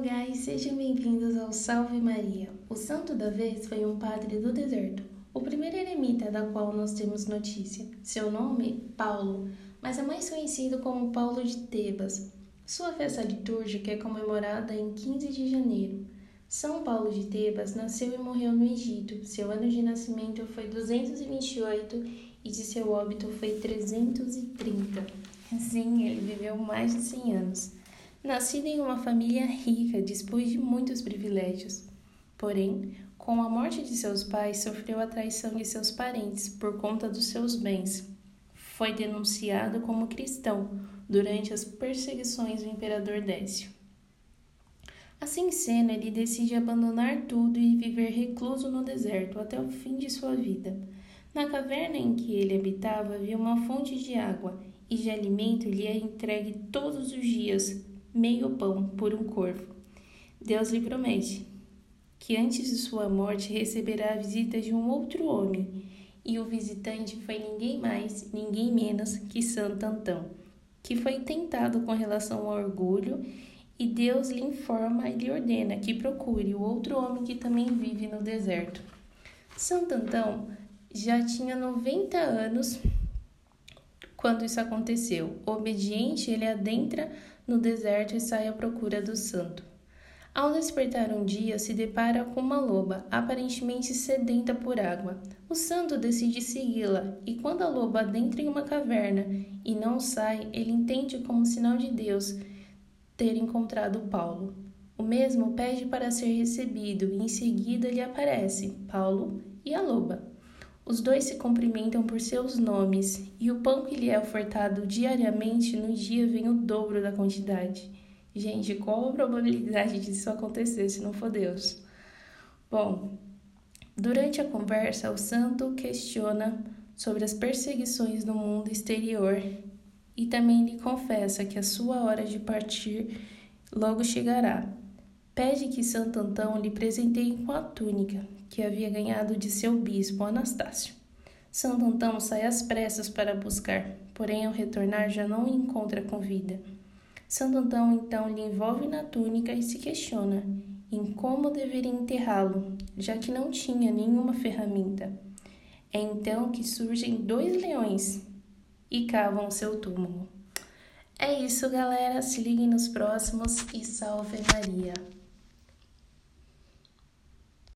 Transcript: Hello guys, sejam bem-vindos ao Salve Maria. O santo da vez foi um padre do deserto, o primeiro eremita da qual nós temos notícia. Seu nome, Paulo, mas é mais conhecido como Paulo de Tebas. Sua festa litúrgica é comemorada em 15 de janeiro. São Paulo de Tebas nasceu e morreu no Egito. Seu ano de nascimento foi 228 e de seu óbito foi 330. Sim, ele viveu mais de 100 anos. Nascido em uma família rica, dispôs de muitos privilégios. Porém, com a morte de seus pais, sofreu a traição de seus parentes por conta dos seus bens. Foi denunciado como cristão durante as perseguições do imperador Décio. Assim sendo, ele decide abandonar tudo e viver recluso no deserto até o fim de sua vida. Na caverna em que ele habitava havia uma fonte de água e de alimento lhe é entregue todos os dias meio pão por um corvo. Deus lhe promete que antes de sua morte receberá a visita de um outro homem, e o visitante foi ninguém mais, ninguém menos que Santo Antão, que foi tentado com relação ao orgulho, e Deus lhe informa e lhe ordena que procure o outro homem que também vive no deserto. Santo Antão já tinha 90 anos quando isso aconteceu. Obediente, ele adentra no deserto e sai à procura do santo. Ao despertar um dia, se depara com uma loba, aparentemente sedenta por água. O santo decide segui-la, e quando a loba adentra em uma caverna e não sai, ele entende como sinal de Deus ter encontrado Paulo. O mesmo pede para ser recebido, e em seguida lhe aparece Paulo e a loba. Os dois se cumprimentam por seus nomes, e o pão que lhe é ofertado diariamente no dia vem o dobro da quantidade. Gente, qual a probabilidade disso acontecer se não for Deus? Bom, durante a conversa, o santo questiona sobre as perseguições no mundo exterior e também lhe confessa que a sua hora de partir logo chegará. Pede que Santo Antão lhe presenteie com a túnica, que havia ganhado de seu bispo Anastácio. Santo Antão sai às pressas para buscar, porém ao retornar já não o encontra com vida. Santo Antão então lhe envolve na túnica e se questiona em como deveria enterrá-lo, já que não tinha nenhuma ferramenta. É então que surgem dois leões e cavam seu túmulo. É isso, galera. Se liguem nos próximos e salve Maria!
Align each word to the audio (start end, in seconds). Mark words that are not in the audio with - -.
Hello 0.00 0.24
guys, 0.24 0.38
sejam 0.38 0.76
bem-vindos 0.76 1.36
ao 1.36 1.52
Salve 1.52 2.00
Maria. 2.00 2.48
O 2.70 2.74
santo 2.74 3.14
da 3.14 3.28
vez 3.28 3.66
foi 3.66 3.84
um 3.84 3.98
padre 3.98 4.38
do 4.38 4.50
deserto, 4.50 5.02
o 5.34 5.42
primeiro 5.42 5.76
eremita 5.76 6.30
da 6.30 6.46
qual 6.46 6.72
nós 6.72 6.94
temos 6.94 7.26
notícia. 7.26 7.86
Seu 8.02 8.30
nome, 8.30 8.90
Paulo, 8.96 9.50
mas 9.82 9.98
é 9.98 10.02
mais 10.02 10.30
conhecido 10.30 10.78
como 10.78 11.12
Paulo 11.12 11.44
de 11.44 11.54
Tebas. 11.66 12.32
Sua 12.64 12.94
festa 12.94 13.20
litúrgica 13.20 13.90
é 13.90 13.96
comemorada 13.98 14.74
em 14.74 14.94
15 14.94 15.28
de 15.28 15.50
janeiro. 15.50 16.06
São 16.48 16.82
Paulo 16.82 17.12
de 17.12 17.26
Tebas 17.26 17.74
nasceu 17.74 18.14
e 18.14 18.18
morreu 18.18 18.52
no 18.52 18.64
Egito. 18.64 19.22
Seu 19.26 19.50
ano 19.50 19.68
de 19.68 19.82
nascimento 19.82 20.46
foi 20.46 20.66
228 20.66 22.04
e 22.42 22.48
de 22.48 22.64
seu 22.64 22.90
óbito 22.90 23.28
foi 23.32 23.60
330. 23.60 25.06
Sim, 25.58 26.04
ele 26.04 26.20
viveu 26.20 26.56
mais 26.56 26.94
de 26.94 27.02
100 27.02 27.36
anos. 27.36 27.79
Nascido 28.22 28.66
em 28.66 28.80
uma 28.80 28.98
família 28.98 29.46
rica, 29.46 30.02
dispôs 30.02 30.50
de 30.50 30.58
muitos 30.58 31.00
privilégios. 31.00 31.88
Porém, 32.36 32.94
com 33.16 33.42
a 33.42 33.48
morte 33.48 33.82
de 33.82 33.96
seus 33.96 34.22
pais, 34.22 34.58
sofreu 34.58 35.00
a 35.00 35.06
traição 35.06 35.54
de 35.54 35.64
seus 35.64 35.90
parentes 35.90 36.46
por 36.46 36.78
conta 36.78 37.08
dos 37.08 37.26
seus 37.26 37.56
bens. 37.56 38.06
Foi 38.52 38.92
denunciado 38.92 39.80
como 39.80 40.06
cristão 40.06 40.82
durante 41.08 41.54
as 41.54 41.64
perseguições 41.64 42.62
do 42.62 42.68
imperador 42.68 43.22
Décio. 43.22 43.70
Assim 45.18 45.50
sendo, 45.50 45.90
ele 45.90 46.10
decide 46.10 46.54
abandonar 46.54 47.22
tudo 47.22 47.58
e 47.58 47.76
viver 47.76 48.10
recluso 48.10 48.70
no 48.70 48.84
deserto 48.84 49.40
até 49.40 49.58
o 49.58 49.70
fim 49.70 49.96
de 49.96 50.10
sua 50.10 50.36
vida. 50.36 50.78
Na 51.32 51.48
caverna 51.48 51.96
em 51.96 52.14
que 52.14 52.34
ele 52.34 52.54
habitava 52.54 53.14
havia 53.14 53.38
uma 53.38 53.66
fonte 53.66 53.98
de 53.98 54.14
água 54.14 54.60
e 54.90 54.96
de 54.96 55.10
alimento 55.10 55.66
lhe 55.68 55.86
é 55.86 55.96
entregue 55.96 56.66
todos 56.70 57.12
os 57.12 57.22
dias 57.22 57.88
meio 58.14 58.50
pão 58.50 58.88
por 58.96 59.14
um 59.14 59.24
corvo. 59.24 59.74
Deus 60.40 60.70
lhe 60.70 60.80
promete 60.80 61.46
que 62.18 62.36
antes 62.36 62.70
de 62.70 62.76
sua 62.76 63.08
morte 63.08 63.52
receberá 63.52 64.12
a 64.12 64.16
visita 64.16 64.60
de 64.60 64.74
um 64.74 64.88
outro 64.88 65.24
homem, 65.24 65.84
e 66.24 66.38
o 66.38 66.44
visitante 66.44 67.16
foi 67.16 67.38
ninguém 67.38 67.78
mais, 67.78 68.30
ninguém 68.32 68.70
menos 68.70 69.16
que 69.16 69.42
Santo 69.42 69.84
Antão, 69.84 70.26
que 70.82 70.96
foi 70.96 71.20
tentado 71.20 71.80
com 71.80 71.92
relação 71.92 72.50
ao 72.50 72.62
orgulho, 72.62 73.24
e 73.78 73.86
Deus 73.86 74.28
lhe 74.28 74.42
informa 74.42 75.08
e 75.08 75.16
lhe 75.16 75.30
ordena 75.30 75.78
que 75.78 75.94
procure 75.94 76.54
o 76.54 76.60
outro 76.60 76.98
homem 76.98 77.24
que 77.24 77.34
também 77.34 77.66
vive 77.66 78.06
no 78.06 78.22
deserto. 78.22 78.82
Santo 79.56 79.94
Antão 79.94 80.48
já 80.94 81.24
tinha 81.24 81.56
90 81.56 82.18
anos 82.18 82.78
quando 84.20 84.44
isso 84.44 84.60
aconteceu. 84.60 85.38
Obediente, 85.46 86.30
ele 86.30 86.46
adentra 86.46 87.10
no 87.46 87.58
deserto 87.58 88.14
e 88.14 88.20
sai 88.20 88.46
à 88.46 88.52
procura 88.52 89.00
do 89.00 89.16
santo. 89.16 89.64
Ao 90.32 90.52
despertar 90.52 91.10
um 91.10 91.24
dia, 91.24 91.58
se 91.58 91.72
depara 91.72 92.24
com 92.24 92.40
uma 92.40 92.60
loba, 92.60 93.04
aparentemente 93.10 93.92
sedenta 93.92 94.54
por 94.54 94.78
água. 94.78 95.20
O 95.48 95.54
santo 95.56 95.98
decide 95.98 96.40
segui-la, 96.40 97.16
e 97.26 97.34
quando 97.34 97.62
a 97.62 97.68
loba 97.68 98.00
adentra 98.00 98.40
em 98.40 98.46
uma 98.46 98.62
caverna 98.62 99.26
e 99.64 99.74
não 99.74 99.98
sai, 99.98 100.48
ele 100.52 100.70
entende 100.70 101.18
como 101.18 101.44
sinal 101.44 101.76
de 101.76 101.90
Deus 101.90 102.38
ter 103.16 103.36
encontrado 103.36 104.08
Paulo. 104.08 104.54
O 104.96 105.02
mesmo 105.02 105.54
pede 105.54 105.86
para 105.86 106.12
ser 106.12 106.36
recebido, 106.36 107.06
e 107.06 107.16
em 107.16 107.28
seguida 107.28 107.88
lhe 107.88 108.00
aparece 108.00 108.70
Paulo 108.86 109.42
e 109.64 109.74
a 109.74 109.82
loba. 109.82 110.29
Os 110.90 111.00
dois 111.00 111.22
se 111.22 111.36
cumprimentam 111.36 112.02
por 112.02 112.20
seus 112.20 112.58
nomes, 112.58 113.22
e 113.38 113.48
o 113.48 113.60
pão 113.60 113.84
que 113.84 113.94
lhe 113.94 114.10
é 114.10 114.18
ofertado 114.18 114.84
diariamente 114.84 115.76
no 115.76 115.94
dia 115.94 116.26
vem 116.26 116.48
o 116.48 116.54
dobro 116.54 117.00
da 117.00 117.12
quantidade. 117.12 117.88
Gente, 118.34 118.74
qual 118.74 119.08
a 119.08 119.12
probabilidade 119.12 120.00
disso 120.04 120.28
acontecer 120.28 120.88
se 120.88 121.00
não 121.00 121.12
for 121.12 121.30
Deus? 121.30 121.80
Bom, 122.68 123.16
durante 123.96 124.40
a 124.40 124.44
conversa, 124.44 125.12
o 125.12 125.16
santo 125.16 125.74
questiona 125.74 126.60
sobre 126.96 127.22
as 127.22 127.34
perseguições 127.34 128.24
no 128.24 128.34
mundo 128.34 128.68
exterior 128.68 129.40
e 130.16 130.26
também 130.26 130.64
lhe 130.64 130.80
confessa 130.80 131.44
que 131.44 131.56
a 131.56 131.62
sua 131.62 132.02
hora 132.02 132.24
de 132.24 132.40
partir 132.40 133.16
logo 133.72 134.02
chegará. 134.02 134.68
Pede 135.34 135.68
que 135.68 135.82
Santo 135.82 136.18
Antão 136.18 136.60
lhe 136.60 136.70
presenteie 136.70 137.36
com 137.38 137.52
a 137.52 137.62
túnica, 137.62 138.26
que 138.48 138.62
havia 138.62 138.90
ganhado 138.90 139.36
de 139.36 139.50
seu 139.50 139.76
bispo 139.76 140.24
Anastácio. 140.24 140.94
Santo 141.50 141.84
Antão 141.84 142.20
sai 142.20 142.42
às 142.42 142.62
pressas 142.62 143.08
para 143.08 143.34
buscar, 143.34 143.96
porém 144.14 144.46
ao 144.46 144.52
retornar 144.52 145.08
já 145.08 145.26
não 145.26 145.44
o 145.44 145.48
encontra 145.48 146.02
com 146.02 146.18
vida. 146.18 146.60
Santo 147.28 147.58
Antão 147.58 147.92
então 147.94 148.28
lhe 148.28 148.42
envolve 148.42 148.86
na 148.86 149.04
túnica 149.04 149.52
e 149.52 149.62
se 149.62 149.78
questiona 149.78 150.42
em 150.92 151.12
como 151.12 151.50
deveria 151.50 151.92
enterrá-lo, 151.92 152.76
já 152.98 153.16
que 153.16 153.30
não 153.30 153.50
tinha 153.50 153.92
nenhuma 153.92 154.34
ferramenta. 154.34 155.12
É 155.92 156.00
então 156.00 156.50
que 156.50 156.64
surgem 156.64 157.16
dois 157.16 157.60
leões 157.60 158.26
e 158.90 159.06
cavam 159.06 159.50
seu 159.50 159.78
túmulo. 159.80 160.28
É 161.18 161.44
isso, 161.44 161.68
galera. 161.68 162.22
Se 162.22 162.40
liguem 162.40 162.66
nos 162.66 162.88
próximos 162.88 163.66
e 163.72 163.84
salve 163.84 164.38
Maria! 164.52 164.94